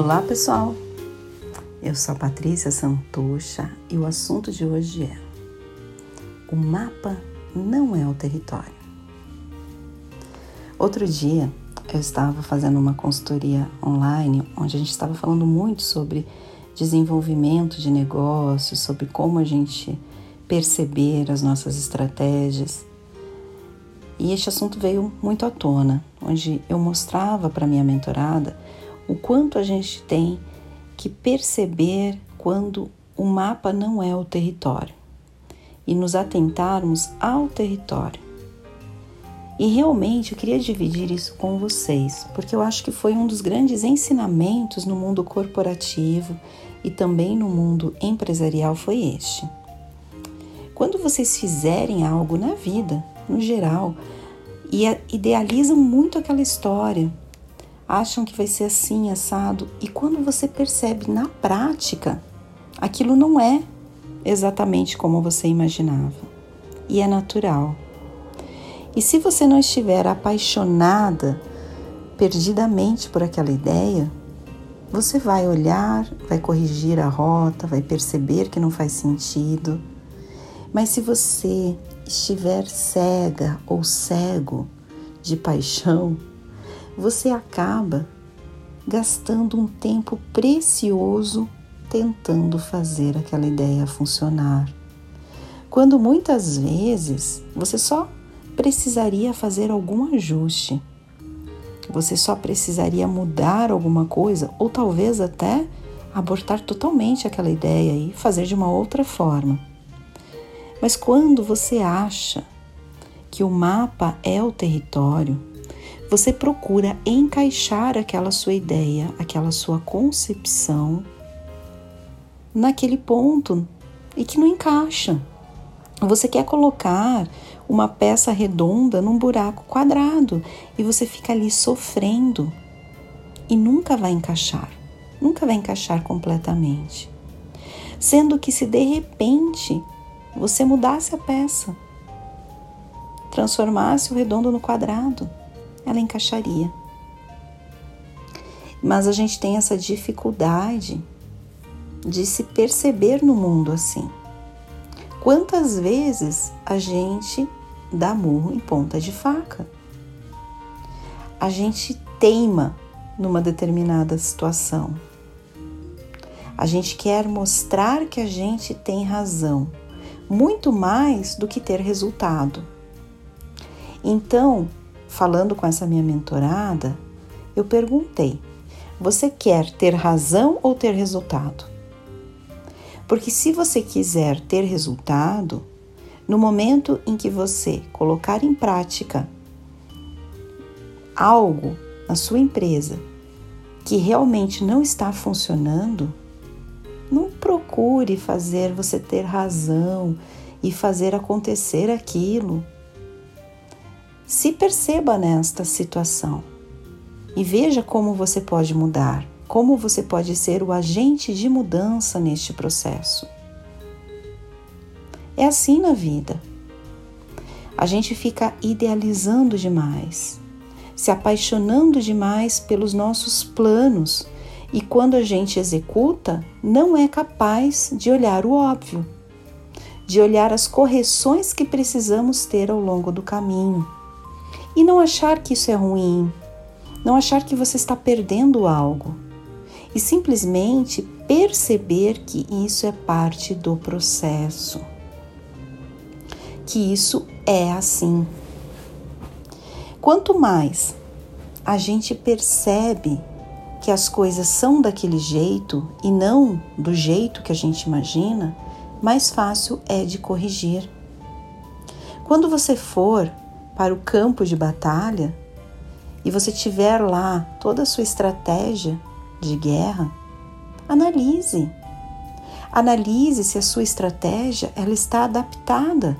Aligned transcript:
Olá 0.00 0.22
pessoal, 0.22 0.76
eu 1.82 1.92
sou 1.92 2.14
a 2.14 2.18
Patrícia 2.18 2.70
Santocha 2.70 3.68
e 3.90 3.98
o 3.98 4.06
assunto 4.06 4.52
de 4.52 4.64
hoje 4.64 5.02
é: 5.02 5.18
o 6.52 6.54
mapa 6.54 7.16
não 7.52 7.96
é 7.96 8.06
o 8.06 8.14
território. 8.14 8.72
Outro 10.78 11.04
dia 11.04 11.50
eu 11.92 11.98
estava 11.98 12.44
fazendo 12.44 12.78
uma 12.78 12.94
consultoria 12.94 13.68
online 13.84 14.48
onde 14.56 14.76
a 14.76 14.78
gente 14.78 14.92
estava 14.92 15.14
falando 15.14 15.44
muito 15.44 15.82
sobre 15.82 16.24
desenvolvimento 16.76 17.80
de 17.80 17.90
negócios, 17.90 18.78
sobre 18.78 19.06
como 19.06 19.40
a 19.40 19.44
gente 19.44 19.98
perceber 20.46 21.28
as 21.28 21.42
nossas 21.42 21.76
estratégias. 21.76 22.86
E 24.16 24.32
este 24.32 24.48
assunto 24.48 24.78
veio 24.78 25.12
muito 25.20 25.44
à 25.44 25.50
tona, 25.50 26.04
onde 26.22 26.62
eu 26.68 26.78
mostrava 26.78 27.50
para 27.50 27.66
minha 27.66 27.82
mentorada 27.82 28.56
o 29.08 29.14
quanto 29.14 29.58
a 29.58 29.62
gente 29.62 30.02
tem 30.02 30.38
que 30.96 31.08
perceber 31.08 32.18
quando 32.36 32.90
o 33.16 33.24
mapa 33.24 33.72
não 33.72 34.02
é 34.02 34.14
o 34.14 34.24
território 34.24 34.94
e 35.86 35.94
nos 35.94 36.14
atentarmos 36.14 37.08
ao 37.18 37.48
território. 37.48 38.20
E 39.58 39.66
realmente 39.74 40.32
eu 40.32 40.38
queria 40.38 40.58
dividir 40.58 41.10
isso 41.10 41.34
com 41.34 41.58
vocês, 41.58 42.26
porque 42.34 42.54
eu 42.54 42.60
acho 42.60 42.84
que 42.84 42.92
foi 42.92 43.12
um 43.12 43.26
dos 43.26 43.40
grandes 43.40 43.82
ensinamentos 43.82 44.84
no 44.84 44.94
mundo 44.94 45.24
corporativo 45.24 46.38
e 46.84 46.90
também 46.90 47.36
no 47.36 47.48
mundo 47.48 47.96
empresarial 48.00 48.76
foi 48.76 49.02
este. 49.16 49.48
Quando 50.74 50.98
vocês 50.98 51.38
fizerem 51.38 52.06
algo 52.06 52.36
na 52.36 52.54
vida, 52.54 53.02
no 53.28 53.40
geral, 53.40 53.96
e 54.70 54.84
idealizam 55.12 55.76
muito 55.76 56.18
aquela 56.18 56.40
história, 56.40 57.10
acham 57.88 58.24
que 58.24 58.36
vai 58.36 58.46
ser 58.46 58.64
assim, 58.64 59.10
assado, 59.10 59.68
e 59.80 59.88
quando 59.88 60.22
você 60.22 60.46
percebe 60.46 61.10
na 61.10 61.26
prática, 61.26 62.22
aquilo 62.78 63.16
não 63.16 63.40
é 63.40 63.62
exatamente 64.24 64.98
como 64.98 65.22
você 65.22 65.48
imaginava. 65.48 66.28
E 66.88 67.00
é 67.00 67.06
natural. 67.06 67.74
E 68.94 69.00
se 69.00 69.18
você 69.18 69.46
não 69.46 69.58
estiver 69.58 70.06
apaixonada 70.06 71.40
perdidamente 72.18 73.08
por 73.08 73.22
aquela 73.22 73.50
ideia, 73.50 74.10
você 74.90 75.18
vai 75.18 75.46
olhar, 75.46 76.08
vai 76.28 76.38
corrigir 76.38 76.98
a 76.98 77.08
rota, 77.08 77.66
vai 77.66 77.80
perceber 77.80 78.48
que 78.48 78.58
não 78.58 78.70
faz 78.70 78.92
sentido. 78.92 79.80
Mas 80.72 80.88
se 80.90 81.00
você 81.00 81.76
estiver 82.06 82.66
cega 82.66 83.58
ou 83.66 83.84
cego 83.84 84.66
de 85.22 85.36
paixão, 85.36 86.16
você 86.98 87.30
acaba 87.30 88.08
gastando 88.86 89.56
um 89.56 89.68
tempo 89.68 90.18
precioso 90.32 91.48
tentando 91.88 92.58
fazer 92.58 93.16
aquela 93.16 93.46
ideia 93.46 93.86
funcionar. 93.86 94.68
Quando 95.70 95.96
muitas 95.96 96.58
vezes 96.58 97.40
você 97.54 97.78
só 97.78 98.08
precisaria 98.56 99.32
fazer 99.32 99.70
algum 99.70 100.12
ajuste, 100.12 100.82
você 101.88 102.16
só 102.16 102.34
precisaria 102.34 103.06
mudar 103.06 103.70
alguma 103.70 104.04
coisa 104.04 104.50
ou 104.58 104.68
talvez 104.68 105.20
até 105.20 105.68
abortar 106.12 106.60
totalmente 106.60 107.28
aquela 107.28 107.48
ideia 107.48 107.92
e 107.92 108.12
fazer 108.12 108.44
de 108.44 108.56
uma 108.56 108.68
outra 108.68 109.04
forma. 109.04 109.56
Mas 110.82 110.96
quando 110.96 111.44
você 111.44 111.78
acha 111.78 112.42
que 113.30 113.44
o 113.44 113.50
mapa 113.50 114.18
é 114.22 114.42
o 114.42 114.50
território, 114.50 115.47
você 116.10 116.32
procura 116.32 116.96
encaixar 117.04 117.98
aquela 117.98 118.30
sua 118.30 118.54
ideia, 118.54 119.12
aquela 119.18 119.50
sua 119.50 119.78
concepção 119.78 121.04
naquele 122.54 122.96
ponto 122.96 123.66
e 124.16 124.24
que 124.24 124.38
não 124.38 124.46
encaixa. 124.46 125.20
Você 126.00 126.26
quer 126.28 126.44
colocar 126.44 127.28
uma 127.68 127.88
peça 127.88 128.32
redonda 128.32 129.02
num 129.02 129.18
buraco 129.18 129.64
quadrado 129.68 130.42
e 130.78 130.82
você 130.82 131.04
fica 131.04 131.32
ali 131.32 131.50
sofrendo 131.50 132.50
e 133.50 133.56
nunca 133.56 133.96
vai 133.96 134.12
encaixar, 134.12 134.70
nunca 135.20 135.44
vai 135.44 135.56
encaixar 135.56 136.02
completamente. 136.02 137.10
Sendo 138.00 138.38
que 138.38 138.50
se 138.52 138.64
de 138.64 138.82
repente 138.82 139.82
você 140.36 140.64
mudasse 140.64 141.14
a 141.14 141.18
peça, 141.18 141.76
transformasse 143.30 144.12
o 144.12 144.16
redondo 144.16 144.50
no 144.50 144.60
quadrado, 144.60 145.28
ela 145.88 146.00
encaixaria. 146.00 146.70
Mas 148.82 149.06
a 149.06 149.12
gente 149.12 149.40
tem 149.40 149.56
essa 149.56 149.76
dificuldade 149.76 151.02
de 152.06 152.24
se 152.24 152.44
perceber 152.44 153.22
no 153.22 153.34
mundo 153.34 153.72
assim. 153.72 154.08
Quantas 155.20 155.78
vezes 155.78 156.52
a 156.64 156.78
gente 156.78 157.48
dá 157.92 158.14
murro 158.14 158.52
em 158.52 158.60
ponta 158.60 159.00
de 159.00 159.10
faca? 159.10 159.66
A 161.40 161.50
gente 161.50 161.94
teima 162.20 162.76
numa 163.18 163.40
determinada 163.40 164.16
situação. 164.16 164.94
A 166.56 166.66
gente 166.66 166.96
quer 166.96 167.26
mostrar 167.28 168.06
que 168.06 168.20
a 168.20 168.26
gente 168.26 168.74
tem 168.74 169.04
razão, 169.04 169.68
muito 170.28 170.72
mais 170.72 171.34
do 171.34 171.46
que 171.46 171.60
ter 171.60 171.80
resultado. 171.80 172.64
Então, 174.02 174.68
falando 175.08 175.54
com 175.54 175.66
essa 175.66 175.86
minha 175.86 176.02
mentorada, 176.02 176.96
eu 177.56 177.64
perguntei: 177.64 178.38
você 179.00 179.30
quer 179.30 179.70
ter 179.72 179.94
razão 179.94 180.58
ou 180.62 180.74
ter 180.74 180.92
resultado? 180.92 181.64
Porque 183.08 183.30
se 183.30 183.52
você 183.52 183.80
quiser 183.80 184.38
ter 184.40 184.62
resultado, 184.62 185.64
no 186.28 186.38
momento 186.38 187.00
em 187.06 187.16
que 187.16 187.30
você 187.30 187.82
colocar 187.92 188.44
em 188.44 188.54
prática 188.54 189.26
algo 191.16 191.76
na 192.06 192.14
sua 192.14 192.38
empresa 192.38 192.98
que 193.84 193.96
realmente 193.96 194.62
não 194.62 194.82
está 194.82 195.10
funcionando, 195.10 196.12
não 197.10 197.30
procure 197.30 198.18
fazer 198.18 198.74
você 198.74 198.98
ter 198.98 199.22
razão 199.22 200.18
e 200.62 200.70
fazer 200.70 201.14
acontecer 201.14 201.90
aquilo 201.90 202.62
se 204.28 204.52
perceba 204.52 205.16
nesta 205.16 205.64
situação 205.64 206.44
e 207.34 207.42
veja 207.42 207.82
como 207.82 208.12
você 208.12 208.42
pode 208.42 208.74
mudar, 208.74 209.26
como 209.48 209.74
você 209.74 210.02
pode 210.02 210.36
ser 210.36 210.62
o 210.62 210.70
agente 210.70 211.32
de 211.32 211.48
mudança 211.48 212.20
neste 212.20 212.52
processo. 212.52 213.26
É 215.34 215.46
assim 215.46 215.80
na 215.80 215.94
vida. 215.94 216.38
A 217.74 217.86
gente 217.86 218.14
fica 218.14 218.52
idealizando 218.60 219.56
demais, 219.56 220.38
se 220.94 221.10
apaixonando 221.10 221.98
demais 221.98 222.60
pelos 222.60 222.92
nossos 222.92 223.42
planos 223.42 224.28
e 224.74 224.82
quando 224.82 225.14
a 225.14 225.22
gente 225.22 225.58
executa, 225.58 226.44
não 226.62 226.94
é 226.94 227.08
capaz 227.08 227.94
de 227.94 228.10
olhar 228.10 228.44
o 228.44 228.52
óbvio, 228.52 229.06
de 230.06 230.20
olhar 230.20 230.52
as 230.52 230.68
correções 230.68 231.54
que 231.54 231.64
precisamos 231.64 232.44
ter 232.44 232.70
ao 232.70 232.78
longo 232.78 233.10
do 233.10 233.22
caminho 233.22 233.96
e 234.78 234.84
não 234.84 235.00
achar 235.00 235.40
que 235.40 235.54
isso 235.54 235.72
é 235.72 235.74
ruim, 235.74 236.32
não 237.04 237.16
achar 237.16 237.44
que 237.44 237.56
você 237.56 237.76
está 237.76 237.96
perdendo 237.96 238.64
algo 238.64 239.12
e 239.92 239.98
simplesmente 239.98 241.02
perceber 241.26 242.20
que 242.20 242.46
isso 242.64 242.86
é 242.86 242.92
parte 242.92 243.56
do 243.56 243.76
processo, 243.76 244.80
que 246.64 246.92
isso 246.92 247.26
é 247.44 247.72
assim. 247.72 248.24
Quanto 250.00 250.38
mais 250.38 250.94
a 251.66 251.76
gente 251.76 252.14
percebe 252.14 253.20
que 253.82 253.90
as 253.90 254.08
coisas 254.08 254.46
são 254.46 254.80
daquele 254.80 255.18
jeito 255.18 255.88
e 256.04 256.12
não 256.12 256.62
do 256.78 256.94
jeito 256.94 257.42
que 257.42 257.50
a 257.50 257.54
gente 257.54 257.82
imagina, 257.82 258.56
mais 259.02 259.28
fácil 259.28 259.80
é 259.88 260.04
de 260.04 260.18
corrigir. 260.18 260.88
Quando 262.22 262.48
você 262.48 262.76
for 262.76 263.28
para 263.78 263.94
o 263.94 263.98
campo 263.98 264.44
de 264.44 264.56
batalha 264.56 265.32
e 266.24 266.32
você 266.32 266.50
tiver 266.50 266.98
lá 266.98 267.46
toda 267.60 267.82
a 267.82 267.86
sua 267.86 268.02
estratégia 268.02 269.00
de 269.40 269.54
guerra, 269.54 270.12
analise. 270.88 271.70
Analise 272.72 273.44
se 273.44 273.56
a 273.56 273.62
sua 273.62 273.84
estratégia 273.84 274.72
ela 274.74 274.92
está 274.92 275.24
adaptada. 275.24 276.18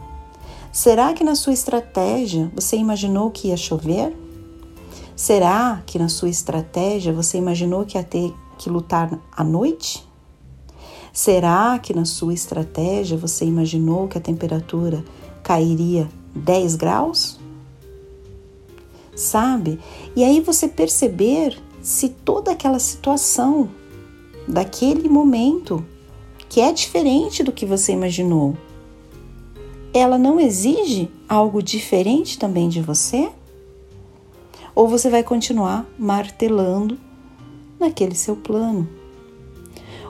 Será 0.70 1.12
que 1.12 1.24
na 1.24 1.34
sua 1.34 1.52
estratégia 1.52 2.48
você 2.54 2.76
imaginou 2.76 3.28
que 3.28 3.48
ia 3.48 3.56
chover? 3.56 4.16
Será 5.16 5.82
que 5.84 5.98
na 5.98 6.08
sua 6.08 6.28
estratégia 6.28 7.12
você 7.12 7.38
imaginou 7.38 7.84
que 7.84 7.98
ia 7.98 8.04
ter 8.04 8.32
que 8.56 8.70
lutar 8.70 9.18
à 9.36 9.42
noite? 9.42 10.06
Será 11.12 11.76
que 11.80 11.92
na 11.92 12.04
sua 12.04 12.32
estratégia 12.32 13.18
você 13.18 13.44
imaginou 13.44 14.06
que 14.06 14.16
a 14.16 14.20
temperatura 14.20 15.04
cairia 15.42 16.08
10 16.36 16.76
graus? 16.76 17.37
Sabe? 19.18 19.80
E 20.14 20.22
aí 20.22 20.40
você 20.40 20.68
perceber 20.68 21.58
se 21.82 22.08
toda 22.08 22.52
aquela 22.52 22.78
situação 22.78 23.68
daquele 24.46 25.08
momento, 25.08 25.84
que 26.48 26.60
é 26.60 26.72
diferente 26.72 27.42
do 27.42 27.52
que 27.52 27.66
você 27.66 27.92
imaginou, 27.92 28.56
ela 29.92 30.16
não 30.16 30.38
exige 30.38 31.10
algo 31.28 31.62
diferente 31.62 32.38
também 32.38 32.68
de 32.68 32.80
você? 32.80 33.30
Ou 34.74 34.86
você 34.86 35.10
vai 35.10 35.24
continuar 35.24 35.84
martelando 35.98 36.96
naquele 37.80 38.14
seu 38.14 38.36
plano? 38.36 38.88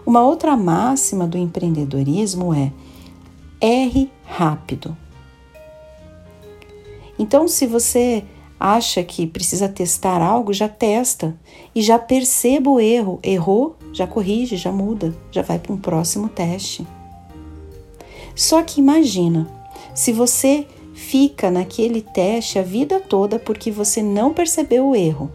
Uma 0.04 0.22
outra 0.22 0.56
máxima 0.56 1.26
do 1.26 1.38
empreendedorismo 1.38 2.52
é 2.52 2.72
erre 3.61 4.11
rápido. 4.25 4.96
Então, 7.19 7.49
se 7.49 7.66
você 7.66 8.25
acha 8.58 9.02
que 9.02 9.26
precisa 9.26 9.69
testar 9.69 10.20
algo, 10.20 10.52
já 10.52 10.69
testa 10.69 11.37
e 11.75 11.82
já 11.82 11.99
perceba 11.99 12.70
o 12.70 12.81
erro. 12.81 13.20
Errou, 13.22 13.76
já 13.93 14.06
corrige, 14.06 14.56
já 14.56 14.72
muda, 14.72 15.14
já 15.31 15.43
vai 15.43 15.58
para 15.58 15.72
um 15.72 15.76
próximo 15.76 16.28
teste. 16.28 16.87
Só 18.34 18.62
que 18.62 18.81
imagina, 18.81 19.49
se 19.94 20.12
você 20.12 20.66
fica 20.94 21.50
naquele 21.50 22.02
teste 22.02 22.58
a 22.58 22.62
vida 22.62 23.00
toda 23.00 23.38
porque 23.38 23.70
você 23.70 24.02
não 24.02 24.32
percebeu 24.32 24.88
o 24.88 24.96
erro. 24.96 25.31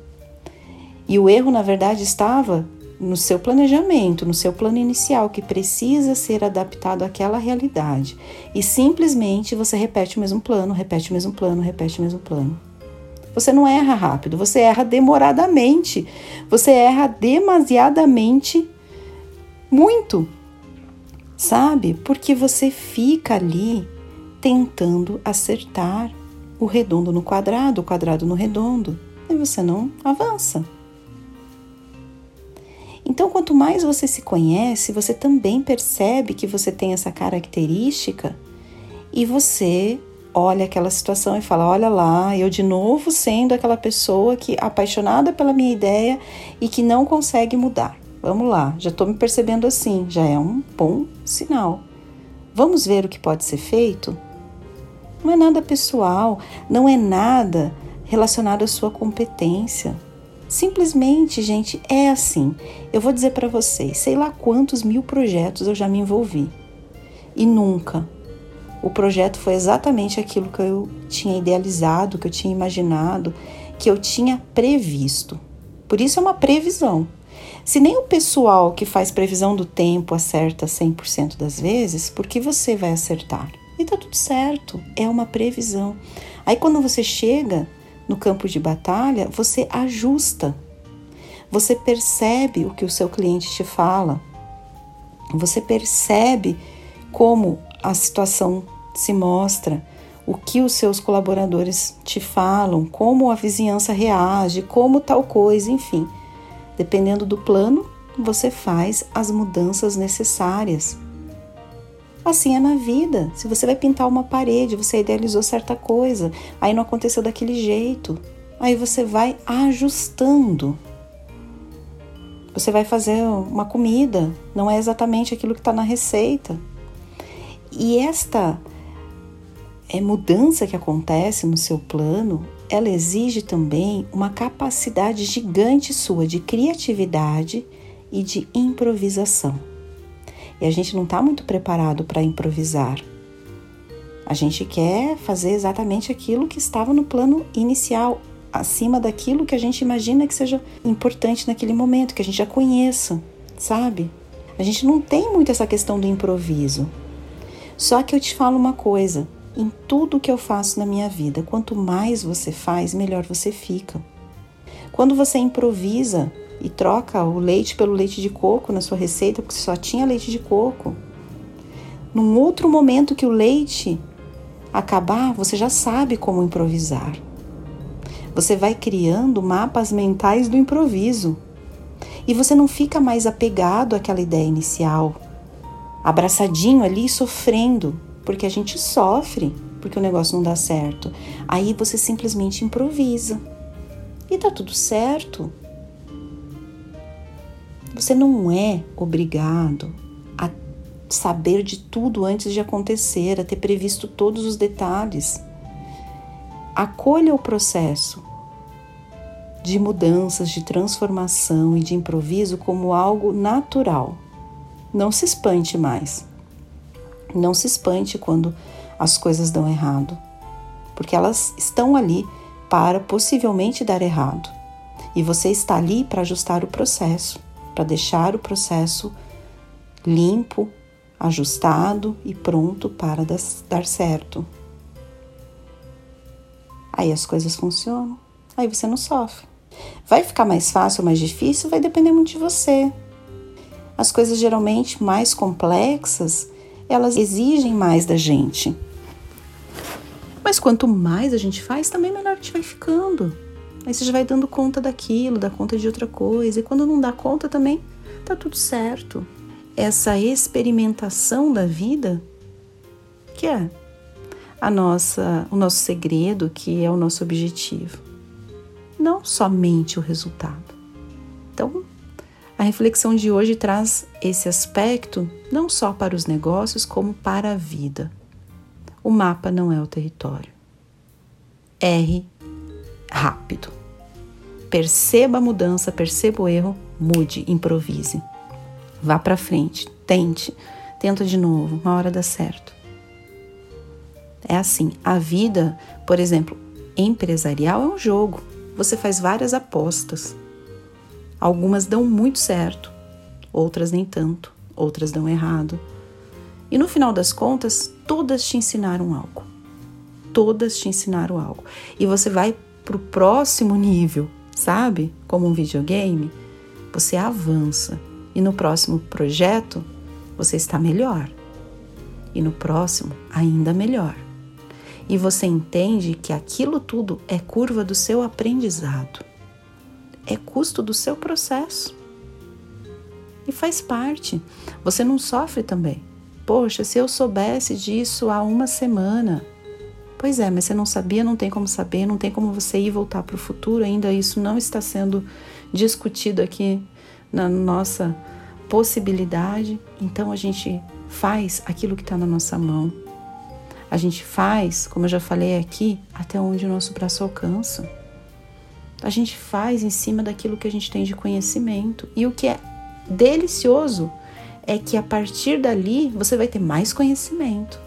E 1.08 1.18
o 1.20 1.30
erro, 1.30 1.52
na 1.52 1.62
verdade, 1.62 2.04
estava 2.04 2.68
no 3.00 3.18
seu 3.18 3.38
planejamento, 3.38 4.26
no 4.26 4.34
seu 4.34 4.54
plano 4.54 4.78
inicial, 4.78 5.30
que 5.30 5.42
precisa 5.42 6.16
ser 6.16 6.44
adaptado 6.44 7.04
àquela 7.04 7.38
realidade. 7.38 8.18
E 8.56 8.64
simplesmente 8.64 9.56
você 9.56 9.76
repete 9.76 10.18
o 10.18 10.20
mesmo 10.20 10.40
plano, 10.40 10.74
repete 10.74 11.12
o 11.12 11.14
mesmo 11.14 11.34
plano, 11.34 11.62
repete 11.62 12.00
o 12.00 12.04
mesmo 12.04 12.20
plano. 12.20 12.58
Você 13.34 13.52
não 13.52 13.68
erra 13.68 13.96
rápido, 13.96 14.38
você 14.38 14.60
erra 14.60 14.84
demoradamente. 14.84 16.08
Você 16.50 16.72
erra 16.72 17.08
demasiadamente 17.08 18.70
muito. 19.72 20.28
Sabe? 21.36 21.96
Porque 21.96 22.36
você 22.36 22.70
fica 22.70 23.36
ali 23.36 23.88
tentando 24.40 25.20
acertar 25.26 26.12
o 26.60 26.66
redondo 26.66 27.12
no 27.12 27.22
quadrado, 27.22 27.82
o 27.82 27.84
quadrado 27.84 28.26
no 28.26 28.36
redondo, 28.36 29.00
e 29.30 29.36
você 29.36 29.64
não 29.64 29.92
avança. 30.04 30.64
Então, 33.06 33.30
quanto 33.30 33.54
mais 33.54 33.84
você 33.84 34.08
se 34.08 34.22
conhece, 34.22 34.92
você 34.92 35.14
também 35.14 35.62
percebe 35.62 36.34
que 36.34 36.48
você 36.48 36.72
tem 36.72 36.94
essa 36.94 37.12
característica 37.12 38.36
e 39.12 39.26
você 39.26 40.00
olha 40.34 40.66
aquela 40.66 40.90
situação 40.90 41.38
e 41.38 41.42
fala: 41.42 41.68
olha 41.68 41.90
lá, 41.90 42.36
eu 42.38 42.50
de 42.50 42.64
novo 42.64 43.12
sendo 43.12 43.54
aquela 43.54 43.78
pessoa 43.78 44.36
que 44.36 44.58
apaixonada 44.60 45.32
pela 45.32 45.54
minha 45.54 45.72
ideia 45.72 46.20
e 46.60 46.68
que 46.68 46.82
não 46.82 47.06
consegue 47.06 47.56
mudar. 47.56 47.98
Vamos 48.22 48.48
lá, 48.48 48.74
já 48.78 48.90
estou 48.90 49.06
me 49.06 49.16
percebendo 49.16 49.68
assim, 49.68 50.06
já 50.10 50.26
é 50.26 50.40
um 50.40 50.64
bom 50.78 51.06
sinal. 51.26 51.82
Vamos 52.56 52.86
ver 52.86 53.06
o 53.06 53.10
que 53.10 53.20
pode 53.20 53.44
ser 53.44 53.58
feito? 53.58 54.18
Não 55.24 55.34
é 55.34 55.36
nada 55.36 55.62
pessoal, 55.62 56.40
não 56.70 56.88
é 56.88 56.96
nada 56.96 57.74
relacionado 58.06 58.64
à 58.64 58.68
sua 58.68 58.92
competência. 58.92 59.96
Simplesmente, 60.48 61.42
gente, 61.42 61.82
é 61.90 62.10
assim. 62.10 62.56
Eu 62.94 63.02
vou 63.02 63.12
dizer 63.12 63.32
para 63.32 63.48
vocês, 63.48 63.98
sei 63.98 64.16
lá 64.16 64.30
quantos 64.30 64.84
mil 64.84 65.02
projetos 65.02 65.68
eu 65.68 65.74
já 65.74 65.88
me 65.88 65.98
envolvi. 65.98 66.50
E 67.36 67.46
nunca, 67.46 68.08
o 68.84 68.90
projeto 68.90 69.40
foi 69.40 69.54
exatamente 69.54 70.20
aquilo 70.20 70.50
que 70.50 70.62
eu 70.62 70.90
tinha 71.08 71.38
idealizado, 71.38 72.18
que 72.18 72.28
eu 72.28 72.32
tinha 72.32 72.54
imaginado, 72.54 73.34
que 73.80 73.90
eu 73.90 73.98
tinha 73.98 74.44
previsto. 74.54 75.40
Por 75.88 76.02
isso 76.02 76.20
é 76.20 76.22
uma 76.22 76.34
previsão. 76.34 77.08
Se 77.64 77.80
nem 77.80 77.96
o 77.96 78.02
pessoal 78.02 78.74
que 78.74 78.86
faz 78.86 79.10
previsão 79.10 79.56
do 79.56 79.64
tempo 79.64 80.14
acerta 80.14 80.66
100% 80.66 81.38
das 81.38 81.62
vezes, 81.62 82.10
por 82.10 82.28
que 82.28 82.42
você 82.42 82.76
vai 82.76 82.92
acertar? 82.92 83.50
E 83.80 83.86
tá 83.86 83.96
tudo 83.96 84.18
certo, 84.18 84.84
é 84.98 85.08
uma 85.08 85.26
previsão. 85.26 85.96
Aí 86.46 86.58
quando 86.58 86.82
você 86.82 87.02
chega 87.02 87.66
no 88.06 88.18
campo 88.18 88.50
de 88.50 88.60
batalha, 88.60 89.30
você 89.32 89.66
ajusta. 89.72 90.54
Você 91.50 91.74
percebe 91.74 92.66
o 92.66 92.74
que 92.74 92.84
o 92.84 92.90
seu 92.90 93.08
cliente 93.08 93.50
te 93.50 93.64
fala. 93.64 94.20
Você 95.34 95.62
percebe 95.62 96.58
como 97.14 97.60
a 97.82 97.94
situação 97.94 98.64
se 98.94 99.14
mostra, 99.14 99.84
o 100.26 100.36
que 100.36 100.62
os 100.62 100.74
seus 100.74 101.00
colaboradores 101.00 101.98
te 102.04 102.20
falam, 102.20 102.86
como 102.86 103.30
a 103.30 103.36
vizinhança 103.36 103.92
reage, 103.92 104.62
como 104.62 105.02
tal 105.02 105.24
coisa, 105.24 105.72
enfim. 105.72 106.08
Dependendo 106.78 107.26
do 107.26 107.38
plano, 107.38 107.86
você 108.18 108.50
faz 108.50 109.04
as 109.14 109.30
mudanças 109.30 109.96
necessárias. 109.96 110.98
Assim 112.24 112.56
é 112.56 112.60
na 112.60 112.76
vida. 112.76 113.30
Se 113.36 113.48
você 113.48 113.66
vai 113.66 113.76
pintar 113.76 114.08
uma 114.08 114.24
parede, 114.24 114.78
você 114.78 115.02
idealizou 115.02 115.44
certa 115.44 115.76
coisa, 115.76 116.32
aí 116.62 116.74
não 116.74 116.84
aconteceu 116.84 117.22
daquele 117.22 117.56
jeito, 117.56 118.18
aí 118.60 118.76
você 118.76 119.04
vai 119.04 119.36
ajustando. 119.46 120.78
Você 122.54 122.72
vai 122.72 122.86
fazer 122.86 123.24
uma 123.24 123.66
comida, 123.66 124.32
não 124.56 124.70
é 124.70 124.78
exatamente 124.78 125.34
aquilo 125.34 125.54
que 125.54 125.60
está 125.60 125.74
na 125.74 125.82
receita. 125.82 126.58
E 127.72 127.98
esta 127.98 128.58
é, 129.94 130.02
mudança 130.02 130.66
que 130.66 130.76
acontece 130.76 131.46
no 131.46 131.56
seu 131.56 131.78
plano, 131.78 132.44
ela 132.68 132.90
exige 132.90 133.44
também 133.44 134.08
uma 134.12 134.32
capacidade 134.32 135.24
gigante 135.24 135.94
sua 135.94 136.26
de 136.26 136.40
criatividade 136.40 137.64
e 138.12 138.24
de 138.24 138.48
improvisação. 138.56 139.60
E 140.60 140.66
a 140.66 140.72
gente 140.72 140.96
não 140.96 141.04
está 141.04 141.22
muito 141.22 141.44
preparado 141.44 142.04
para 142.04 142.24
improvisar. 142.24 143.00
A 144.26 144.34
gente 144.34 144.66
quer 144.66 145.16
fazer 145.16 145.52
exatamente 145.52 146.12
aquilo 146.12 146.48
que 146.48 146.58
estava 146.58 146.92
no 146.92 147.04
plano 147.04 147.46
inicial, 147.54 148.20
acima 148.52 149.00
daquilo 149.00 149.46
que 149.46 149.54
a 149.54 149.60
gente 149.60 149.82
imagina 149.82 150.26
que 150.26 150.34
seja 150.34 150.60
importante 150.84 151.48
naquele 151.48 151.74
momento, 151.74 152.16
que 152.16 152.22
a 152.22 152.26
gente 152.26 152.38
já 152.38 152.46
conheça, 152.48 153.22
sabe? 153.60 154.10
A 154.58 154.64
gente 154.64 154.88
não 154.88 155.00
tem 155.00 155.32
muito 155.32 155.52
essa 155.52 155.68
questão 155.68 156.00
do 156.00 156.08
improviso. 156.08 156.90
Só 157.78 158.02
que 158.02 158.16
eu 158.16 158.20
te 158.20 158.34
falo 158.34 158.58
uma 158.58 158.74
coisa: 158.74 159.28
em 159.56 159.72
tudo 159.88 160.20
que 160.20 160.32
eu 160.32 160.38
faço 160.38 160.80
na 160.80 160.86
minha 160.86 161.08
vida. 161.08 161.44
Quanto 161.44 161.76
mais 161.76 162.24
você 162.24 162.52
faz, 162.52 162.94
melhor 162.94 163.24
você 163.26 163.52
fica. 163.52 164.02
Quando 164.92 165.16
você 165.16 165.38
improvisa 165.38 166.32
e 166.62 166.70
troca 166.70 167.24
o 167.24 167.40
leite 167.40 167.76
pelo 167.76 167.94
leite 167.94 168.22
de 168.22 168.30
coco 168.30 168.72
na 168.72 168.82
sua 168.82 168.98
receita, 168.98 169.42
porque 169.42 169.58
só 169.58 169.76
tinha 169.76 170.06
leite 170.06 170.32
de 170.32 170.40
coco, 170.40 170.96
num 172.14 172.38
outro 172.38 172.70
momento 172.70 173.16
que 173.16 173.26
o 173.26 173.32
leite 173.32 174.00
acabar, 174.72 175.34
você 175.34 175.56
já 175.56 175.70
sabe 175.70 176.18
como 176.18 176.44
improvisar. 176.44 177.16
Você 178.36 178.56
vai 178.56 178.74
criando 178.74 179.42
mapas 179.42 179.92
mentais 179.92 180.48
do 180.48 180.58
improviso. 180.58 181.38
E 182.28 182.34
você 182.34 182.56
não 182.56 182.68
fica 182.68 183.00
mais 183.00 183.28
apegado 183.28 183.96
àquela 183.96 184.22
ideia 184.22 184.46
inicial, 184.48 185.16
abraçadinho 186.04 186.84
ali, 186.84 187.10
sofrendo, 187.10 188.00
porque 188.24 188.46
a 188.46 188.50
gente 188.50 188.78
sofre 188.80 189.54
porque 189.84 190.00
o 190.00 190.02
negócio 190.02 190.38
não 190.38 190.44
dá 190.44 190.56
certo. 190.56 191.12
Aí 191.46 191.74
você 191.74 191.98
simplesmente 191.98 192.64
improvisa 192.64 193.40
e 194.32 194.38
tá 194.38 194.50
tudo 194.50 194.74
certo. 194.74 195.52
Você 197.94 198.16
não 198.16 198.50
é 198.50 198.82
obrigado 198.96 199.94
a 200.38 200.50
saber 201.10 201.64
de 201.64 201.78
tudo 201.78 202.24
antes 202.24 202.54
de 202.54 202.62
acontecer, 202.62 203.42
a 203.42 203.44
ter 203.44 203.58
previsto 203.58 204.08
todos 204.08 204.46
os 204.46 204.56
detalhes. 204.56 205.44
Acolha 206.74 207.36
o 207.36 207.40
processo 207.40 208.24
de 209.64 209.78
mudanças, 209.78 210.50
de 210.50 210.64
transformação 210.64 211.78
e 211.78 211.82
de 211.82 211.94
improviso 211.94 212.58
como 212.58 212.94
algo 212.94 213.34
natural. 213.34 214.18
Não 214.94 215.12
se 215.12 215.26
espante 215.26 215.78
mais. 215.78 216.26
Não 217.34 217.54
se 217.54 217.68
espante 217.68 218.18
quando 218.18 218.54
as 219.00 219.18
coisas 219.18 219.50
dão 219.50 219.68
errado, 219.68 220.18
porque 220.96 221.16
elas 221.16 221.54
estão 221.58 221.96
ali 221.96 222.26
para 222.70 223.00
possivelmente 223.00 223.84
dar 223.84 224.02
errado. 224.02 224.50
E 225.16 225.22
você 225.22 225.50
está 225.50 225.76
ali 225.76 226.04
para 226.04 226.22
ajustar 226.22 226.64
o 226.64 226.68
processo, 226.68 227.40
para 227.76 227.84
deixar 227.84 228.36
o 228.36 228.40
processo 228.40 229.12
limpo, 230.06 230.70
ajustado 231.20 232.18
e 232.26 232.34
pronto 232.34 232.90
para 232.90 233.26
dar 233.70 233.86
certo. 233.86 234.46
Aí 236.92 237.12
as 237.12 237.26
coisas 237.26 237.56
funcionam, 237.56 238.18
aí 238.56 238.68
você 238.68 238.86
não 238.86 238.98
sofre. 238.98 239.48
Vai 240.06 240.24
ficar 240.24 240.46
mais 240.46 240.72
fácil 240.72 241.04
mais 241.04 241.18
difícil? 241.18 241.70
Vai 241.70 241.80
depender 241.80 242.12
muito 242.12 242.30
de 242.30 242.38
você. 242.38 242.92
As 243.98 244.12
coisas 244.12 244.38
geralmente 244.38 245.04
mais 245.04 245.34
complexas 245.34 246.50
elas 246.94 247.18
exigem 247.18 247.74
mais 247.74 248.06
da 248.06 248.16
gente. 248.16 248.76
Mas 250.44 250.60
quanto 250.60 250.88
mais 250.88 251.34
a 251.34 251.38
gente 251.38 251.62
faz, 251.62 251.90
também 251.90 252.12
melhor 252.12 252.34
a 252.34 252.36
gente 252.36 252.52
vai 252.52 252.62
ficando. 252.62 253.36
Aí 253.86 253.94
você 253.94 254.06
já 254.06 254.12
vai 254.12 254.24
dando 254.24 254.48
conta 254.48 254.80
daquilo, 254.80 255.38
dá 255.38 255.50
conta 255.50 255.78
de 255.78 255.88
outra 255.88 256.08
coisa. 256.08 256.60
E 256.60 256.64
quando 256.64 256.86
não 256.86 257.00
dá 257.00 257.12
conta 257.12 257.50
também, 257.50 257.82
tá 258.26 258.36
tudo 258.36 258.56
certo. 258.56 259.26
Essa 259.76 260.18
experimentação 260.18 261.52
da 261.52 261.66
vida, 261.66 262.22
que 263.36 263.48
é 263.48 263.70
a 264.62 264.70
nossa, 264.70 265.48
o 265.52 265.56
nosso 265.56 265.78
segredo, 265.78 266.52
que 266.54 266.84
é 266.84 266.90
o 266.90 266.96
nosso 266.96 267.24
objetivo. 267.24 267.98
Não 268.98 269.24
somente 269.26 270.00
o 270.00 270.02
resultado. 270.02 270.74
Então, 271.54 271.84
a 272.64 272.66
reflexão 272.66 273.14
de 273.14 273.30
hoje 273.30 273.58
traz 273.58 274.08
esse 274.22 274.48
aspecto 274.48 275.30
não 275.52 275.68
só 275.68 275.92
para 275.92 276.16
os 276.16 276.26
negócios, 276.26 276.86
como 276.86 277.14
para 277.14 277.52
a 277.52 277.58
vida. 277.58 278.10
O 279.04 279.10
mapa 279.10 279.52
não 279.52 279.70
é 279.70 279.82
o 279.82 279.86
território. 279.86 280.50
R 281.78 282.26
rápido. 283.12 283.68
Perceba 284.70 285.40
a 285.40 285.42
mudança, 285.42 285.92
perceba 285.92 286.42
o 286.42 286.48
erro, 286.48 286.74
mude, 286.98 287.44
improvise. 287.50 288.24
Vá 289.02 289.20
para 289.20 289.36
frente, 289.36 289.90
tente, 290.08 290.56
tenta 291.02 291.26
de 291.26 291.38
novo, 291.38 291.82
uma 291.84 291.96
hora 291.96 292.10
dá 292.10 292.24
certo. 292.24 292.74
É 294.48 294.56
assim, 294.56 294.94
a 295.04 295.20
vida, 295.20 295.78
por 296.08 296.18
exemplo, 296.18 296.58
empresarial 296.96 297.82
é 297.82 297.88
um 297.88 297.98
jogo. 297.98 298.42
Você 298.78 298.96
faz 298.96 299.20
várias 299.20 299.54
apostas. 299.54 300.34
Algumas 301.44 301.86
dão 301.86 302.06
muito 302.06 302.40
certo, 302.40 302.90
outras 303.52 303.92
nem 303.92 304.06
tanto, 304.06 304.54
outras 304.78 305.12
dão 305.12 305.28
errado. 305.28 305.78
E 306.72 306.78
no 306.78 306.88
final 306.88 307.12
das 307.12 307.34
contas, 307.34 307.94
todas 308.08 308.48
te 308.48 308.56
ensinaram 308.56 309.14
algo. 309.14 309.44
Todas 310.32 310.78
te 310.78 310.88
ensinaram 310.88 311.38
algo. 311.38 311.66
E 312.00 312.06
você 312.06 312.30
vai 312.30 312.56
para 312.86 312.96
o 312.96 313.00
próximo 313.00 313.76
nível, 313.76 314.30
sabe? 314.56 315.14
Como 315.28 315.46
um 315.46 315.52
videogame, 315.52 316.32
você 316.94 317.18
avança. 317.18 318.00
E 318.34 318.40
no 318.40 318.54
próximo 318.54 319.00
projeto, 319.00 319.84
você 320.38 320.56
está 320.56 320.80
melhor. 320.80 321.30
E 322.34 322.42
no 322.42 322.54
próximo, 322.54 323.12
ainda 323.30 323.74
melhor. 323.74 324.16
E 325.10 325.18
você 325.18 325.46
entende 325.46 326.14
que 326.14 326.32
aquilo 326.32 326.80
tudo 326.80 327.20
é 327.28 327.38
curva 327.38 327.84
do 327.84 327.94
seu 327.94 328.24
aprendizado 328.24 329.33
é 330.26 330.38
custo 330.38 330.82
do 330.82 330.94
seu 330.94 331.16
processo. 331.16 331.96
E 333.48 333.52
faz 333.52 333.82
parte. 333.82 334.42
Você 334.84 335.04
não 335.04 335.20
sofre 335.20 335.64
também. 335.64 336.02
Poxa, 336.46 336.84
se 336.84 336.98
eu 336.98 337.08
soubesse 337.08 337.76
disso 337.76 338.30
há 338.30 338.42
uma 338.42 338.68
semana. 338.68 339.46
Pois 340.18 340.40
é, 340.40 340.50
mas 340.50 340.66
você 340.66 340.74
não 340.74 340.86
sabia, 340.86 341.24
não 341.24 341.36
tem 341.36 341.50
como 341.50 341.68
saber, 341.68 342.06
não 342.06 342.18
tem 342.18 342.32
como 342.32 342.54
você 342.54 342.80
ir 342.80 342.92
voltar 342.92 343.24
para 343.24 343.36
o 343.36 343.40
futuro, 343.40 343.84
ainda 343.84 344.12
isso 344.12 344.40
não 344.40 344.58
está 344.58 344.80
sendo 344.80 345.26
discutido 345.74 346.42
aqui 346.42 346.82
na 347.32 347.50
nossa 347.50 348.16
possibilidade. 348.70 349.80
Então 350.00 350.32
a 350.32 350.38
gente 350.38 350.82
faz 351.10 351.62
aquilo 351.66 351.96
que 351.96 352.04
está 352.04 352.18
na 352.18 352.26
nossa 352.26 352.58
mão. 352.58 352.92
A 353.92 353.98
gente 353.98 354.24
faz, 354.24 354.88
como 354.88 355.06
eu 355.06 355.10
já 355.10 355.20
falei 355.20 355.58
aqui, 355.58 356.00
até 356.14 356.40
onde 356.40 356.66
o 356.66 356.70
nosso 356.70 356.94
braço 356.94 357.24
alcança 357.24 358.03
a 359.04 359.10
gente 359.10 359.38
faz 359.38 359.84
em 359.84 359.90
cima 359.90 360.24
daquilo 360.24 360.58
que 360.58 360.68
a 360.68 360.72
gente 360.72 360.90
tem 360.90 361.04
de 361.04 361.14
conhecimento. 361.14 362.08
E 362.16 362.26
o 362.26 362.32
que 362.32 362.48
é 362.48 362.58
delicioso 363.08 364.12
é 364.66 364.78
que 364.78 364.96
a 364.96 365.04
partir 365.04 365.60
dali 365.60 366.10
você 366.10 366.38
vai 366.38 366.48
ter 366.48 366.60
mais 366.60 366.94
conhecimento. 366.94 367.80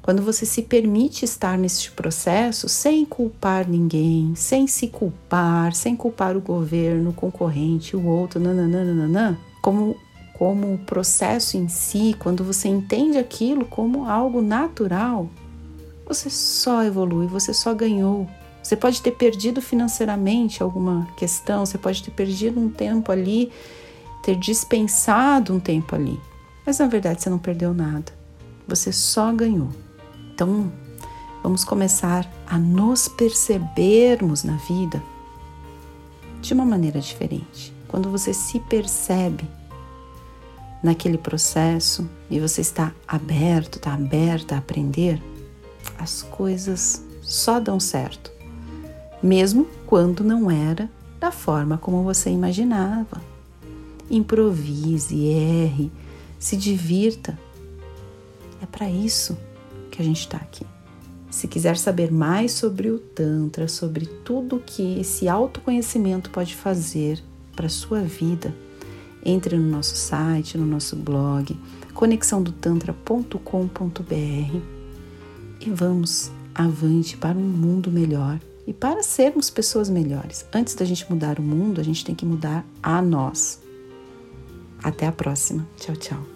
Quando 0.00 0.22
você 0.22 0.46
se 0.46 0.62
permite 0.62 1.24
estar 1.24 1.58
nesse 1.58 1.90
processo 1.90 2.68
sem 2.68 3.04
culpar 3.04 3.68
ninguém, 3.68 4.34
sem 4.36 4.68
se 4.68 4.86
culpar, 4.86 5.74
sem 5.74 5.96
culpar 5.96 6.36
o 6.36 6.40
governo, 6.40 7.10
o 7.10 7.12
concorrente, 7.12 7.96
o 7.96 8.06
outro, 8.06 8.38
nananana, 8.38 9.36
como 9.60 9.96
como 10.38 10.74
o 10.74 10.78
processo 10.78 11.56
em 11.56 11.66
si, 11.66 12.14
quando 12.18 12.44
você 12.44 12.68
entende 12.68 13.16
aquilo 13.16 13.64
como 13.64 14.06
algo 14.06 14.42
natural, 14.42 15.30
você 16.06 16.28
só 16.28 16.84
evolui, 16.84 17.26
você 17.26 17.54
só 17.54 17.72
ganhou, 17.72 18.28
você 18.66 18.74
pode 18.74 19.00
ter 19.00 19.12
perdido 19.12 19.62
financeiramente 19.62 20.60
alguma 20.60 21.06
questão, 21.16 21.64
você 21.64 21.78
pode 21.78 22.02
ter 22.02 22.10
perdido 22.10 22.58
um 22.58 22.68
tempo 22.68 23.12
ali, 23.12 23.52
ter 24.24 24.34
dispensado 24.34 25.54
um 25.54 25.60
tempo 25.60 25.94
ali. 25.94 26.20
Mas 26.66 26.80
na 26.80 26.88
verdade 26.88 27.22
você 27.22 27.30
não 27.30 27.38
perdeu 27.38 27.72
nada. 27.72 28.12
Você 28.66 28.90
só 28.90 29.32
ganhou. 29.32 29.68
Então, 30.34 30.72
vamos 31.44 31.64
começar 31.64 32.28
a 32.44 32.58
nos 32.58 33.06
percebermos 33.06 34.42
na 34.42 34.56
vida 34.56 35.00
de 36.40 36.52
uma 36.52 36.64
maneira 36.64 36.98
diferente. 36.98 37.72
Quando 37.86 38.10
você 38.10 38.34
se 38.34 38.58
percebe 38.58 39.48
naquele 40.82 41.18
processo 41.18 42.10
e 42.28 42.40
você 42.40 42.62
está 42.62 42.92
aberto, 43.06 43.76
está 43.76 43.94
aberta 43.94 44.56
a 44.56 44.58
aprender, 44.58 45.22
as 45.96 46.22
coisas 46.22 47.04
só 47.22 47.60
dão 47.60 47.78
certo 47.78 48.34
mesmo 49.22 49.66
quando 49.86 50.22
não 50.22 50.50
era 50.50 50.90
da 51.18 51.30
forma 51.30 51.78
como 51.78 52.02
você 52.02 52.30
imaginava. 52.30 53.22
Improvise, 54.10 55.26
erre, 55.26 55.90
se 56.38 56.56
divirta. 56.56 57.38
É 58.62 58.66
para 58.66 58.90
isso 58.90 59.36
que 59.90 60.00
a 60.00 60.04
gente 60.04 60.20
está 60.20 60.36
aqui. 60.36 60.64
Se 61.30 61.48
quiser 61.48 61.76
saber 61.76 62.10
mais 62.10 62.52
sobre 62.52 62.90
o 62.90 62.98
Tantra, 62.98 63.68
sobre 63.68 64.06
tudo 64.06 64.62
que 64.64 65.00
esse 65.00 65.28
autoconhecimento 65.28 66.30
pode 66.30 66.54
fazer 66.54 67.22
para 67.54 67.66
a 67.66 67.70
sua 67.70 68.00
vida, 68.00 68.54
entre 69.24 69.56
no 69.56 69.68
nosso 69.68 69.96
site, 69.96 70.56
no 70.56 70.64
nosso 70.64 70.94
blog, 70.94 71.58
conexãodotantra.com.br 71.92 74.60
e 75.60 75.70
vamos 75.70 76.30
avante 76.54 77.16
para 77.16 77.36
um 77.36 77.42
mundo 77.42 77.90
melhor 77.90 78.38
e 78.66 78.72
para 78.72 79.02
sermos 79.02 79.48
pessoas 79.48 79.88
melhores, 79.88 80.44
antes 80.52 80.74
da 80.74 80.84
gente 80.84 81.08
mudar 81.08 81.38
o 81.38 81.42
mundo, 81.42 81.80
a 81.80 81.84
gente 81.84 82.04
tem 82.04 82.14
que 82.14 82.26
mudar 82.26 82.66
a 82.82 83.00
nós. 83.00 83.62
Até 84.82 85.06
a 85.06 85.12
próxima. 85.12 85.66
Tchau, 85.76 85.96
tchau. 85.96 86.35